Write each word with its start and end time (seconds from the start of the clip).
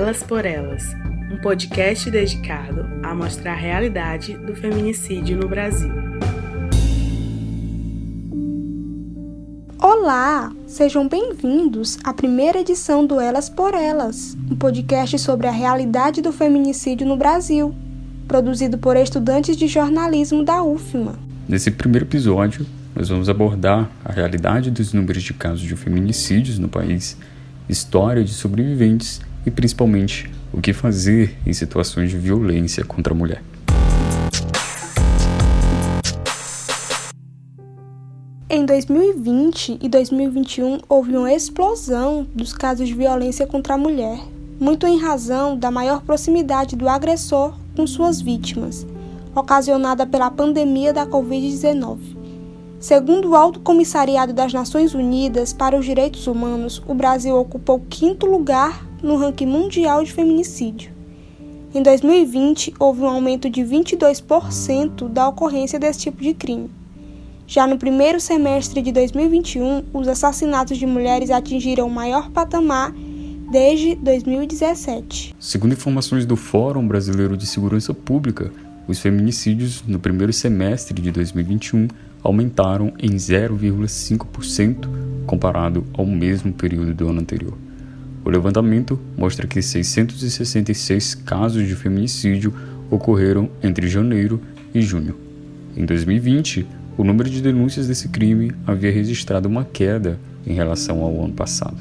Elas 0.00 0.22
por 0.22 0.46
Elas, 0.46 0.96
um 1.30 1.36
podcast 1.36 2.10
dedicado 2.10 2.86
a 3.02 3.14
mostrar 3.14 3.52
a 3.52 3.54
realidade 3.54 4.34
do 4.34 4.56
feminicídio 4.56 5.36
no 5.36 5.46
Brasil. 5.46 5.92
Olá, 9.78 10.50
sejam 10.66 11.06
bem-vindos 11.06 11.98
à 12.02 12.14
primeira 12.14 12.60
edição 12.60 13.04
do 13.04 13.20
Elas 13.20 13.50
por 13.50 13.74
Elas, 13.74 14.38
um 14.50 14.56
podcast 14.56 15.18
sobre 15.18 15.46
a 15.46 15.50
realidade 15.50 16.22
do 16.22 16.32
feminicídio 16.32 17.06
no 17.06 17.18
Brasil, 17.18 17.74
produzido 18.26 18.78
por 18.78 18.96
estudantes 18.96 19.54
de 19.54 19.68
jornalismo 19.68 20.42
da 20.42 20.62
UFMA. 20.62 21.18
Nesse 21.46 21.70
primeiro 21.70 22.06
episódio, 22.06 22.64
nós 22.96 23.10
vamos 23.10 23.28
abordar 23.28 23.90
a 24.02 24.10
realidade 24.10 24.70
dos 24.70 24.94
números 24.94 25.22
de 25.22 25.34
casos 25.34 25.60
de 25.60 25.76
feminicídios 25.76 26.58
no 26.58 26.70
país, 26.70 27.18
história 27.68 28.24
de 28.24 28.32
sobreviventes 28.32 29.20
e 29.44 29.50
principalmente 29.50 30.30
o 30.52 30.60
que 30.60 30.72
fazer 30.72 31.36
em 31.46 31.52
situações 31.52 32.10
de 32.10 32.18
violência 32.18 32.84
contra 32.84 33.12
a 33.12 33.16
mulher. 33.16 33.42
Em 38.52 38.66
2020 38.66 39.78
e 39.80 39.88
2021 39.88 40.80
houve 40.88 41.16
uma 41.16 41.32
explosão 41.32 42.26
dos 42.34 42.52
casos 42.52 42.88
de 42.88 42.94
violência 42.94 43.46
contra 43.46 43.74
a 43.74 43.78
mulher, 43.78 44.18
muito 44.58 44.86
em 44.88 44.98
razão 44.98 45.56
da 45.56 45.70
maior 45.70 46.02
proximidade 46.02 46.74
do 46.74 46.88
agressor 46.88 47.54
com 47.76 47.86
suas 47.86 48.20
vítimas, 48.20 48.84
ocasionada 49.34 50.04
pela 50.04 50.30
pandemia 50.30 50.92
da 50.92 51.06
Covid-19. 51.06 52.19
Segundo 52.80 53.28
o 53.28 53.36
Alto 53.36 53.60
Comissariado 53.60 54.32
das 54.32 54.54
Nações 54.54 54.94
Unidas 54.94 55.52
para 55.52 55.78
os 55.78 55.84
Direitos 55.84 56.26
Humanos, 56.26 56.82
o 56.88 56.94
Brasil 56.94 57.36
ocupou 57.36 57.76
o 57.76 57.86
quinto 57.90 58.24
lugar 58.24 58.86
no 59.02 59.16
ranking 59.16 59.44
mundial 59.44 60.02
de 60.02 60.10
feminicídio. 60.10 60.90
Em 61.74 61.82
2020, 61.82 62.72
houve 62.78 63.02
um 63.02 63.06
aumento 63.06 63.50
de 63.50 63.60
22% 63.60 65.10
da 65.10 65.28
ocorrência 65.28 65.78
desse 65.78 66.00
tipo 66.00 66.22
de 66.22 66.32
crime. 66.32 66.70
Já 67.46 67.66
no 67.66 67.76
primeiro 67.76 68.18
semestre 68.18 68.80
de 68.80 68.92
2021, 68.92 69.84
os 69.92 70.08
assassinatos 70.08 70.78
de 70.78 70.86
mulheres 70.86 71.30
atingiram 71.30 71.86
o 71.86 71.90
maior 71.90 72.30
patamar 72.30 72.94
desde 73.52 73.94
2017. 73.96 75.34
Segundo 75.38 75.72
informações 75.72 76.24
do 76.24 76.34
Fórum 76.34 76.88
Brasileiro 76.88 77.36
de 77.36 77.46
Segurança 77.46 77.92
Pública, 77.92 78.50
os 78.88 78.98
feminicídios 78.98 79.84
no 79.86 79.98
primeiro 79.98 80.32
semestre 80.32 80.98
de 81.02 81.12
2021 81.12 81.86
aumentaram 82.22 82.92
em 82.98 83.10
0,5% 83.16 84.88
comparado 85.26 85.84
ao 85.92 86.06
mesmo 86.06 86.52
período 86.52 86.92
do 86.94 87.08
ano 87.08 87.20
anterior. 87.20 87.56
O 88.24 88.28
levantamento 88.28 88.98
mostra 89.16 89.46
que 89.46 89.62
666 89.62 91.14
casos 91.14 91.66
de 91.66 91.74
feminicídio 91.74 92.52
ocorreram 92.90 93.48
entre 93.62 93.88
janeiro 93.88 94.40
e 94.74 94.82
junho. 94.82 95.16
Em 95.76 95.84
2020, 95.84 96.66
o 96.98 97.04
número 97.04 97.30
de 97.30 97.40
denúncias 97.40 97.86
desse 97.86 98.08
crime 98.08 98.52
havia 98.66 98.90
registrado 98.90 99.48
uma 99.48 99.64
queda 99.64 100.18
em 100.46 100.52
relação 100.52 101.02
ao 101.02 101.24
ano 101.24 101.32
passado. 101.32 101.78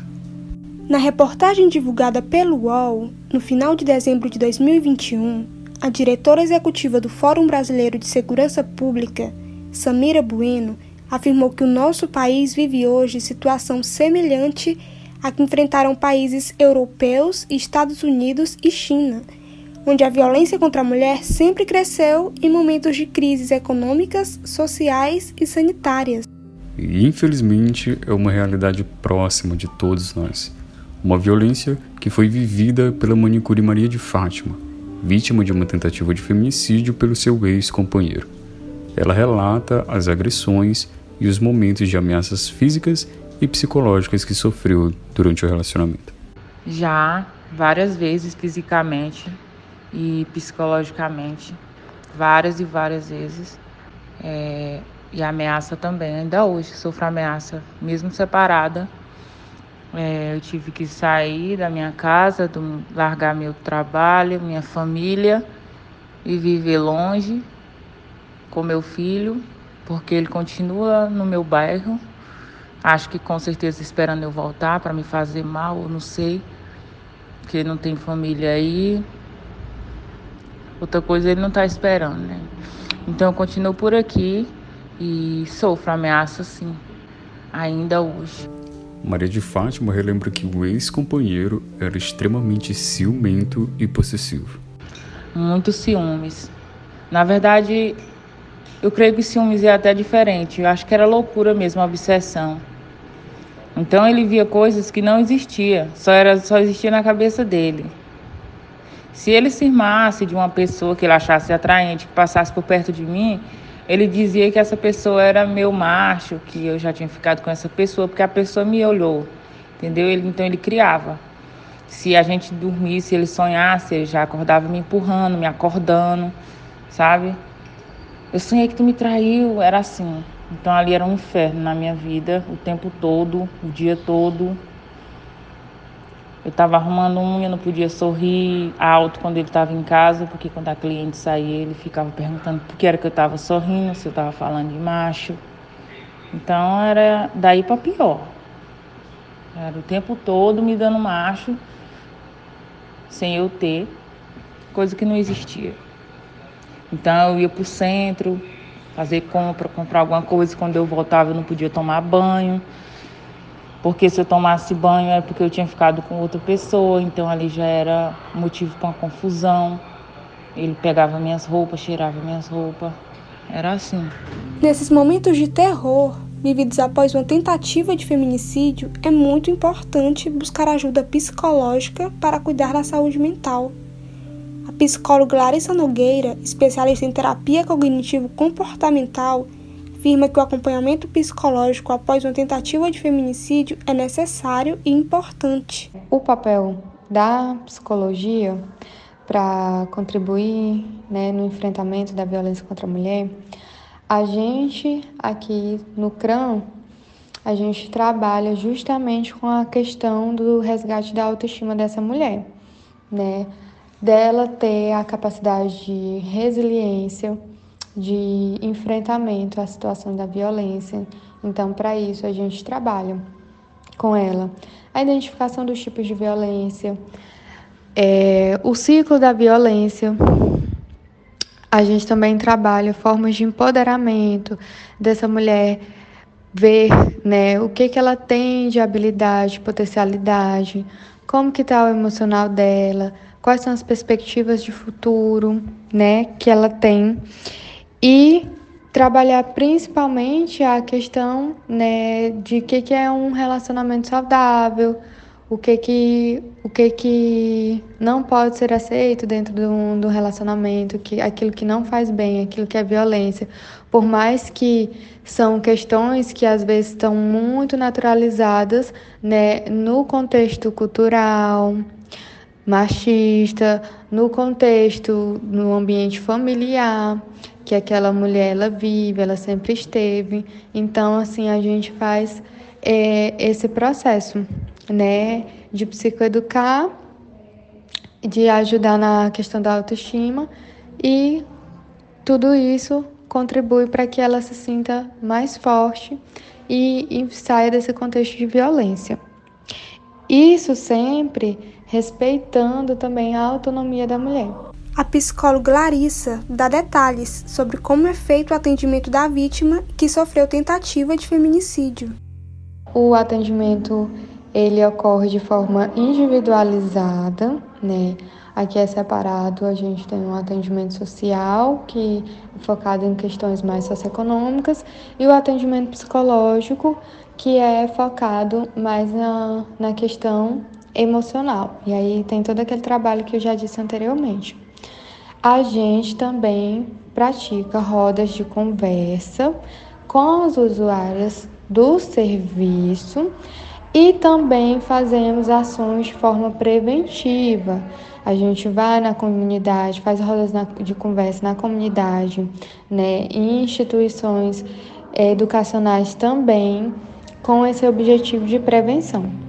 Na 0.88 0.98
reportagem 0.98 1.70
divulgada 1.70 2.22
pelo 2.22 2.56
UOL, 2.56 3.12
no 3.32 3.40
final 3.40 3.76
de 3.76 3.86
dezembro 3.86 4.30
de 4.30 4.40
2021, 4.40 5.46
a 5.82 5.90
diretora 5.90 6.42
executiva 6.42 7.00
do 7.00 7.10
Fórum 7.10 7.48
Brasileiro 7.48 7.98
de 7.98 8.08
Segurança 8.08 8.64
Pública, 8.64 9.32
Samira 9.72 10.22
Bueno, 10.22 10.78
afirmou 11.10 11.50
que 11.50 11.64
o 11.64 11.68
nosso 11.68 12.08
país 12.08 12.54
vive 12.54 12.88
hoje 12.88 13.22
situação 13.22 13.84
semelhante 13.84 14.78
à 15.22 15.32
que 15.32 15.44
enfrentaram 15.44 15.94
países 15.96 16.54
europeus, 16.58 17.46
Estados 17.50 18.04
Unidos 18.04 18.58
e 18.64 18.72
China, 18.72 19.22
onde 19.86 20.04
a 20.04 20.10
violência 20.10 20.58
contra 20.58 20.82
a 20.82 20.84
mulher 20.84 21.24
sempre 21.24 21.66
cresceu 21.66 22.34
em 22.42 22.50
momentos 22.50 22.96
de 22.96 23.06
crises 23.06 23.52
econômicas, 23.52 24.40
sociais 24.44 25.34
e 25.40 25.46
sanitárias. 25.46 26.26
E 26.78 27.06
infelizmente 27.06 27.98
é 28.08 28.14
uma 28.14 28.32
realidade 28.32 28.84
próxima 29.02 29.56
de 29.56 29.68
todos 29.68 30.16
nós. 30.16 30.52
Uma 31.04 31.18
violência 31.18 31.78
que 32.00 32.10
foi 32.10 32.28
vivida 32.28 32.92
pela 32.92 33.16
manicure 33.16 33.62
Maria 33.62 33.88
de 33.88 34.00
Fátima, 34.00 34.58
vítima 35.04 35.44
de 35.44 35.52
uma 35.52 35.66
tentativa 35.66 36.14
de 36.14 36.22
feminicídio 36.22 36.94
pelo 36.94 37.16
seu 37.16 37.46
ex-companheiro. 37.46 38.39
Ela 39.00 39.14
relata 39.14 39.86
as 39.88 40.10
agressões 40.10 40.90
e 41.22 41.28
os 41.30 41.40
momentos 41.40 41.88
de 41.88 41.96
ameaças 41.96 42.50
físicas 42.50 43.08
e 43.40 43.48
psicológicas 43.48 44.26
que 44.26 44.36
sofreu 44.36 44.92
durante 45.16 45.46
o 45.46 45.48
relacionamento. 45.48 46.14
Já 46.68 47.26
várias 47.50 47.96
vezes 47.96 48.36
fisicamente 48.36 49.32
e 49.94 50.28
psicologicamente, 50.34 51.56
várias 52.14 52.60
e 52.60 52.66
várias 52.66 53.10
vezes. 53.10 53.58
É, 54.22 54.82
e 55.14 55.24
ameaça 55.24 55.78
também, 55.78 56.16
ainda 56.16 56.44
hoje 56.44 56.74
sofro 56.74 57.06
ameaça, 57.06 57.64
mesmo 57.82 58.12
separada. 58.12 58.86
É, 59.94 60.36
eu 60.36 60.42
tive 60.42 60.72
que 60.72 60.86
sair 60.86 61.56
da 61.56 61.70
minha 61.70 61.94
casa, 61.94 62.50
do, 62.50 62.84
largar 62.94 63.34
meu 63.34 63.54
trabalho, 63.64 64.42
minha 64.42 64.62
família 64.62 65.42
e 66.26 66.38
viver 66.38 66.80
longe 66.80 67.42
com 68.60 68.64
meu 68.64 68.82
filho, 68.82 69.42
porque 69.86 70.14
ele 70.14 70.28
continua 70.28 71.10
no 71.10 71.26
meu 71.26 71.46
bairro. 71.46 71.98
Acho 72.84 73.10
que 73.10 73.18
com 73.18 73.40
certeza 73.40 73.82
esperando 73.82 74.24
eu 74.24 74.32
voltar 74.32 74.82
para 74.82 74.92
me 74.92 75.02
fazer 75.02 75.46
mal, 75.46 75.82
eu 75.82 75.88
não 75.88 76.02
sei, 76.02 76.42
porque 77.42 77.64
não 77.64 77.78
tem 77.78 77.96
família 77.96 78.52
aí. 78.52 79.02
Outra 80.80 81.02
coisa 81.02 81.32
ele 81.32 81.40
não 81.40 81.48
está 81.48 81.66
esperando, 81.66 82.20
né? 82.20 82.40
Então 83.08 83.30
eu 83.30 83.34
continuo 83.34 83.74
por 83.74 83.94
aqui 83.94 84.46
e 85.00 85.46
sofro 85.48 85.94
ameaça 85.94 86.44
sim, 86.44 86.76
ainda 87.52 88.02
hoje. 88.02 88.50
Maria 89.02 89.30
de 89.30 89.40
Fátima 89.40 89.94
relembra 89.94 90.30
que 90.30 90.46
o 90.46 90.66
ex-companheiro 90.66 91.64
era 91.80 91.98
extremamente 91.98 92.74
ciumento 92.74 93.70
e 93.80 93.88
possessivo. 93.88 94.60
Muito 95.34 95.72
ciúmes. 95.72 96.52
Na 97.10 97.24
verdade, 97.24 97.96
eu 98.82 98.90
creio 98.90 99.14
que 99.14 99.22
ciúmes 99.22 99.64
é 99.64 99.74
até 99.74 99.94
diferente. 99.94 100.62
Eu 100.62 100.68
acho 100.68 100.86
que 100.86 100.94
era 100.94 101.06
loucura 101.06 101.54
mesmo, 101.54 101.82
obsessão. 101.82 102.60
Então 103.76 104.08
ele 104.08 104.26
via 104.26 104.46
coisas 104.46 104.90
que 104.92 105.02
não 105.02 105.20
existia, 105.20 105.88
só 105.96 106.12
era 106.12 106.38
só 106.38 106.60
existia 106.60 106.92
na 106.92 107.04
cabeça 107.04 107.46
dele. 107.46 107.86
Se 109.14 109.32
ele 109.32 109.50
se 109.50 109.66
irmasse 109.66 110.26
de 110.26 110.34
uma 110.34 110.50
pessoa 110.50 110.96
que 110.96 111.06
ele 111.06 111.14
achasse 111.14 111.52
atraente, 111.52 112.08
que 112.08 112.14
passasse 112.14 112.52
por 112.52 112.64
perto 112.64 112.92
de 112.92 113.04
mim, 113.04 113.40
ele 113.88 114.08
dizia 114.08 114.52
que 114.52 114.60
essa 114.60 114.78
pessoa 114.78 115.22
era 115.22 115.46
meu 115.46 115.72
macho, 115.72 116.40
que 116.48 116.66
eu 116.66 116.80
já 116.80 116.94
tinha 116.94 117.10
ficado 117.10 117.42
com 117.42 117.50
essa 117.50 117.68
pessoa 117.68 118.08
porque 118.08 118.22
a 118.22 118.28
pessoa 118.28 118.66
me 118.66 118.86
olhou, 118.86 119.28
entendeu? 119.78 120.08
Ele, 120.08 120.28
então 120.28 120.46
ele 120.46 120.58
criava. 120.58 121.20
Se 121.88 122.16
a 122.16 122.24
gente 122.24 122.54
dormisse, 122.54 123.16
ele 123.16 123.26
sonhasse, 123.26 123.96
ele 123.96 124.06
já 124.06 124.24
acordava 124.24 124.70
me 124.70 124.78
empurrando, 124.78 125.38
me 125.38 125.46
acordando, 125.46 126.32
sabe? 126.90 127.34
Eu 128.32 128.40
sonhei 128.40 128.68
que 128.68 128.76
tu 128.76 128.84
me 128.84 128.94
traiu, 128.94 129.62
era 129.62 129.80
assim. 129.80 130.24
Então 130.52 130.72
ali 130.74 130.94
era 130.94 131.06
um 131.06 131.14
inferno 131.14 131.62
na 131.62 131.74
minha 131.74 131.96
vida, 131.96 132.46
o 132.48 132.56
tempo 132.58 132.90
todo, 132.90 133.50
o 133.62 133.70
dia 133.70 133.96
todo. 133.96 134.58
Eu 136.44 136.50
estava 136.50 136.78
arrumando 136.78 137.20
unha, 137.20 137.50
não 137.50 137.58
podia 137.58 137.90
sorrir 137.90 138.74
alto 138.80 139.20
quando 139.20 139.38
ele 139.38 139.48
estava 139.48 139.74
em 139.74 139.84
casa, 139.84 140.26
porque 140.26 140.50
quando 140.50 140.70
a 140.70 140.76
cliente 140.76 141.18
saía, 141.18 141.64
ele 141.64 141.74
ficava 141.74 142.12
perguntando 142.12 142.60
por 142.62 142.78
que 142.78 142.88
era 142.88 142.98
que 142.98 143.06
eu 143.06 143.10
estava 143.10 143.38
sorrindo, 143.38 143.94
se 143.96 144.08
eu 144.08 144.12
estava 144.12 144.32
falando 144.32 144.70
de 144.70 144.80
macho. 144.80 145.38
Então 146.34 146.82
era 146.82 147.30
daí 147.36 147.64
para 147.64 147.78
pior. 147.78 148.30
Era 149.56 149.78
o 149.78 149.82
tempo 149.84 150.16
todo 150.16 150.64
me 150.64 150.76
dando 150.76 150.98
macho, 151.00 151.58
sem 153.08 153.36
eu 153.36 153.50
ter, 153.50 153.88
coisa 154.72 154.96
que 154.96 155.06
não 155.06 155.16
existia. 155.16 155.89
Então 156.92 157.34
eu 157.34 157.40
ia 157.42 157.50
para 157.50 157.62
o 157.62 157.66
centro, 157.66 158.42
fazer 158.96 159.22
compra, 159.22 159.70
comprar 159.70 160.02
alguma 160.02 160.22
coisa. 160.22 160.56
Quando 160.56 160.76
eu 160.76 160.86
voltava 160.86 161.32
eu 161.32 161.36
não 161.36 161.44
podia 161.44 161.70
tomar 161.70 162.02
banho. 162.02 162.62
Porque 163.82 164.10
se 164.10 164.20
eu 164.20 164.26
tomasse 164.26 164.74
banho 164.74 165.10
é 165.10 165.22
porque 165.22 165.42
eu 165.42 165.50
tinha 165.50 165.66
ficado 165.66 166.02
com 166.02 166.16
outra 166.16 166.40
pessoa, 166.40 167.02
então 167.02 167.30
ali 167.30 167.48
já 167.48 167.64
era 167.64 168.14
motivo 168.36 168.76
para 168.76 168.90
uma 168.90 168.94
confusão. 168.94 169.80
Ele 170.56 170.76
pegava 170.82 171.18
minhas 171.18 171.46
roupas, 171.46 171.80
cheirava 171.80 172.20
minhas 172.20 172.48
roupas. 172.48 172.92
Era 173.50 173.72
assim. 173.72 174.06
Nesses 174.62 174.90
momentos 174.90 175.38
de 175.38 175.48
terror, 175.48 176.18
vividos 176.44 176.78
após 176.78 177.16
uma 177.16 177.24
tentativa 177.24 177.96
de 177.96 178.06
feminicídio, 178.06 178.92
é 179.02 179.10
muito 179.10 179.50
importante 179.50 180.30
buscar 180.30 180.68
ajuda 180.68 181.04
psicológica 181.04 182.12
para 182.20 182.40
cuidar 182.40 182.74
da 182.74 182.84
saúde 182.84 183.18
mental 183.18 183.72
psicóloga 184.80 185.36
Larissa 185.36 185.74
Nogueira, 185.74 186.38
especialista 186.42 187.04
em 187.04 187.12
terapia 187.12 187.66
cognitivo-comportamental, 187.66 189.46
afirma 189.94 190.30
que 190.30 190.40
o 190.40 190.42
acompanhamento 190.42 191.06
psicológico 191.06 191.92
após 191.92 192.24
uma 192.24 192.32
tentativa 192.32 192.90
de 192.90 192.98
feminicídio 192.98 193.78
é 193.86 193.94
necessário 193.94 194.80
e 194.86 194.90
importante. 194.90 195.92
O 196.10 196.22
papel 196.22 196.82
da 197.10 197.58
psicologia 197.66 198.58
para 199.28 199.86
contribuir 199.92 200.86
né, 201.12 201.34
no 201.34 201.48
enfrentamento 201.48 202.14
da 202.14 202.24
violência 202.24 202.64
contra 202.64 202.88
a 202.88 202.90
mulher, 202.90 203.30
a 204.08 204.24
gente 204.24 205.04
aqui 205.20 205.82
no 205.98 206.10
CRAM, 206.10 206.64
a 207.44 207.54
gente 207.54 207.90
trabalha 207.90 208.56
justamente 208.56 209.34
com 209.36 209.46
a 209.46 209.66
questão 209.66 210.34
do 210.34 210.62
resgate 210.62 211.14
da 211.14 211.26
autoestima 211.26 211.76
dessa 211.76 212.00
mulher, 212.00 212.46
né? 213.12 213.46
Dela 214.02 214.48
ter 214.48 214.94
a 214.94 215.04
capacidade 215.04 215.86
de 215.86 216.20
resiliência, 216.20 217.38
de 217.96 218.56
enfrentamento 218.62 219.60
à 219.60 219.68
situação 219.68 220.16
da 220.16 220.26
violência. 220.26 221.06
Então, 221.44 221.74
para 221.74 221.98
isso, 221.98 222.26
a 222.26 222.32
gente 222.32 222.64
trabalha 222.64 223.18
com 223.98 224.16
ela 224.16 224.50
a 224.94 225.02
identificação 225.02 225.66
dos 225.66 225.82
tipos 225.82 226.08
de 226.08 226.14
violência, 226.14 226.98
é, 227.96 228.60
o 228.64 228.74
ciclo 228.74 229.20
da 229.20 229.34
violência. 229.34 230.16
A 231.72 231.84
gente 231.84 232.08
também 232.08 232.38
trabalha 232.38 232.94
formas 232.94 233.36
de 233.36 233.44
empoderamento 233.44 234.58
dessa 235.00 235.28
mulher, 235.28 235.80
ver 236.52 236.90
né, 237.24 237.62
o 237.62 237.70
que, 237.70 237.90
que 237.90 238.00
ela 238.00 238.16
tem 238.16 238.70
de 238.70 238.80
habilidade, 238.80 239.60
potencialidade, 239.60 240.84
como 241.28 241.52
que 241.52 241.62
está 241.62 241.86
o 241.86 241.90
emocional 241.90 242.50
dela, 242.50 243.14
quais 243.42 243.62
são 243.62 243.74
as 243.74 243.84
perspectivas 243.84 244.64
de 244.64 244.72
futuro 244.72 245.62
né, 245.94 246.26
que 246.38 246.50
ela 246.50 246.70
tem. 246.70 247.22
E 248.02 248.48
trabalhar 248.92 249.44
principalmente 249.44 250.64
a 250.64 250.82
questão 250.82 251.56
né, 251.68 252.32
de 252.32 252.62
que, 252.62 252.82
que 252.82 252.94
é 252.94 253.10
um 253.12 253.32
relacionamento 253.32 254.08
saudável, 254.08 255.00
o 255.50 255.58
que 255.58 255.78
que, 255.78 256.44
o 256.64 256.70
que 256.70 256.92
que 256.92 257.84
não 258.00 258.22
pode 258.22 258.58
ser 258.58 258.72
aceito 258.72 259.26
dentro 259.26 259.54
do, 259.54 260.00
do 260.00 260.08
relacionamento, 260.08 261.00
que 261.00 261.20
aquilo 261.20 261.52
que 261.52 261.66
não 261.66 261.84
faz 261.84 262.12
bem, 262.12 262.44
aquilo 262.44 262.68
que 262.68 262.78
é 262.78 262.84
violência. 262.84 263.48
Por 263.90 264.04
mais 264.04 264.50
que 264.52 264.92
são 265.24 265.60
questões 265.60 266.32
que 266.32 266.46
às 266.46 266.64
vezes 266.64 266.92
estão 266.92 267.16
muito 267.16 267.76
naturalizadas 267.76 268.94
né, 269.22 269.62
no 269.70 270.06
contexto 270.06 270.72
cultural, 270.72 271.76
machista, 272.70 273.82
no 274.12 274.30
contexto, 274.30 275.42
no 275.44 275.74
ambiente 275.74 276.20
familiar, 276.20 277.20
que 277.66 277.74
aquela 277.74 278.14
mulher 278.14 278.52
ela 278.52 278.70
vive, 278.70 279.20
ela 279.24 279.36
sempre 279.36 279.74
esteve. 279.74 280.46
Então, 280.72 281.16
assim, 281.16 281.50
a 281.50 281.60
gente 281.60 281.92
faz 281.94 282.44
é, 282.84 283.34
esse 283.44 283.68
processo, 283.68 284.46
né, 284.88 285.48
de 285.74 285.84
psicoeducar, 285.88 286.92
de 288.22 288.48
ajudar 288.48 289.00
na 289.00 289.32
questão 289.32 289.60
da 289.60 289.76
autoestima 289.76 290.48
e 291.04 291.44
tudo 292.24 292.54
isso 292.54 293.04
contribui 293.28 293.88
para 293.88 294.06
que 294.06 294.22
ela 294.22 294.42
se 294.42 294.54
sinta 294.54 295.10
mais 295.24 295.58
forte 295.58 296.20
e, 296.70 297.08
e 297.10 297.34
saia 297.34 297.72
desse 297.72 297.94
contexto 297.94 298.38
de 298.38 298.46
violência. 298.46 299.20
Isso 300.30 300.76
sempre 300.76 301.58
respeitando 301.90 302.96
também 302.96 303.36
a 303.36 303.42
autonomia 303.42 304.06
da 304.06 304.18
mulher. 304.18 304.48
A 304.96 305.04
psicóloga 305.04 305.74
Larissa 305.74 306.40
dá 306.48 306.70
detalhes 306.70 307.44
sobre 307.48 307.78
como 307.78 308.06
é 308.06 308.14
feito 308.14 308.52
o 308.52 308.54
atendimento 308.54 309.10
da 309.10 309.28
vítima 309.28 309.84
que 309.98 310.08
sofreu 310.08 310.48
tentativa 310.48 311.18
de 311.18 311.28
feminicídio. 311.28 312.14
O 312.94 313.16
atendimento 313.16 314.10
ele 314.54 314.86
ocorre 314.86 315.30
de 315.30 315.40
forma 315.40 315.90
individualizada, 315.96 317.58
né? 317.82 318.16
Aqui 318.56 318.78
é 318.78 318.86
separado, 318.86 319.66
a 319.66 319.74
gente 319.74 320.08
tem 320.08 320.20
um 320.20 320.36
atendimento 320.36 320.94
social, 320.94 321.86
que 321.88 322.24
é 322.56 322.64
focado 322.64 323.04
em 323.06 323.16
questões 323.16 323.64
mais 323.64 323.86
socioeconômicas, 323.86 324.86
e 325.18 325.26
o 325.26 325.32
atendimento 325.32 325.92
psicológico, 325.92 326.98
que 327.38 327.58
é 327.58 327.88
focado 327.88 328.68
mais 328.76 329.12
na, 329.12 329.66
na 329.80 329.94
questão 329.94 330.66
emocional. 330.94 331.82
E 331.86 331.94
aí 331.94 332.24
tem 332.28 332.44
todo 332.44 332.60
aquele 332.60 332.82
trabalho 332.82 333.24
que 333.24 333.36
eu 333.36 333.40
já 333.40 333.56
disse 333.56 333.80
anteriormente. 333.80 334.56
A 335.42 335.64
gente 335.64 336.16
também 336.16 336.88
pratica 337.14 337.80
rodas 337.80 338.30
de 338.30 338.44
conversa 338.44 339.54
com 340.08 340.44
as 340.44 340.58
usuárias 340.58 341.48
do 341.70 342.00
serviço 342.00 343.32
e 343.94 344.14
também 344.14 344.80
fazemos 344.82 345.50
ações 345.50 346.08
de 346.08 346.14
forma 346.14 346.52
preventiva. 346.52 347.82
A 348.26 348.36
gente 348.36 348.68
vai 348.68 349.00
na 349.00 349.14
comunidade, 349.14 350.02
faz 350.02 350.20
rodas 350.20 350.52
de 350.82 350.94
conversa 350.94 351.44
na 351.44 351.56
comunidade, 351.56 352.48
né, 352.90 353.28
em 353.32 353.64
instituições 353.64 354.64
educacionais 355.14 356.14
também, 356.14 356.94
com 357.42 357.66
esse 357.66 357.88
objetivo 357.88 358.46
de 358.46 358.60
prevenção. 358.60 359.49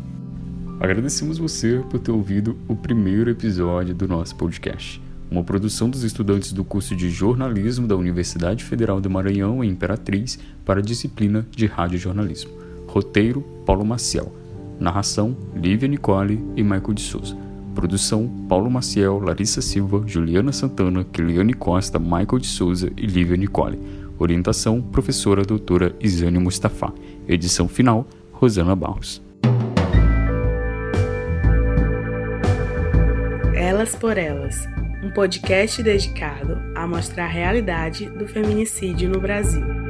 Agradecemos 0.80 1.38
você 1.38 1.84
por 1.90 2.00
ter 2.00 2.12
ouvido 2.12 2.56
o 2.66 2.74
primeiro 2.74 3.30
episódio 3.30 3.94
do 3.94 4.08
nosso 4.08 4.34
podcast, 4.38 5.02
uma 5.30 5.44
produção 5.44 5.90
dos 5.90 6.04
estudantes 6.04 6.54
do 6.54 6.64
curso 6.64 6.96
de 6.96 7.10
jornalismo 7.10 7.86
da 7.86 7.98
Universidade 7.98 8.64
Federal 8.64 9.02
do 9.02 9.10
Maranhão 9.10 9.62
em 9.62 9.72
Imperatriz 9.72 10.40
para 10.64 10.80
a 10.80 10.84
disciplina 10.84 11.46
de 11.52 11.66
radiojornalismo. 11.66 12.52
Roteiro: 12.88 13.42
Paulo 13.66 13.84
Maciel. 13.84 14.34
Narração: 14.80 15.36
Lívia 15.54 15.90
Nicole 15.90 16.42
e 16.56 16.64
Michael 16.64 16.94
de 16.94 17.02
Souza. 17.02 17.38
Produção: 17.76 18.30
Paulo 18.48 18.72
Maciel, 18.72 19.20
Larissa 19.20 19.62
Silva, 19.62 20.02
Juliana 20.08 20.54
Santana, 20.54 21.04
Kiliane 21.04 21.54
Costa, 21.54 22.00
Michael 22.00 22.40
de 22.40 22.48
Souza 22.48 22.90
e 22.96 23.06
Lívia 23.06 23.36
Nicole. 23.36 23.78
Orientação: 24.18 24.82
Professora 24.82 25.44
Doutora 25.44 25.94
Isane 26.00 26.40
Mustafa. 26.40 26.94
Edição 27.28 27.68
final: 27.68 28.08
Rosana 28.32 28.78
Barros. 28.78 29.22
Elas 33.80 33.96
por 33.96 34.18
Elas, 34.18 34.68
um 35.02 35.10
podcast 35.10 35.82
dedicado 35.82 36.62
a 36.76 36.86
mostrar 36.86 37.24
a 37.24 37.30
realidade 37.30 38.10
do 38.10 38.28
feminicídio 38.28 39.08
no 39.08 39.22
Brasil. 39.22 39.89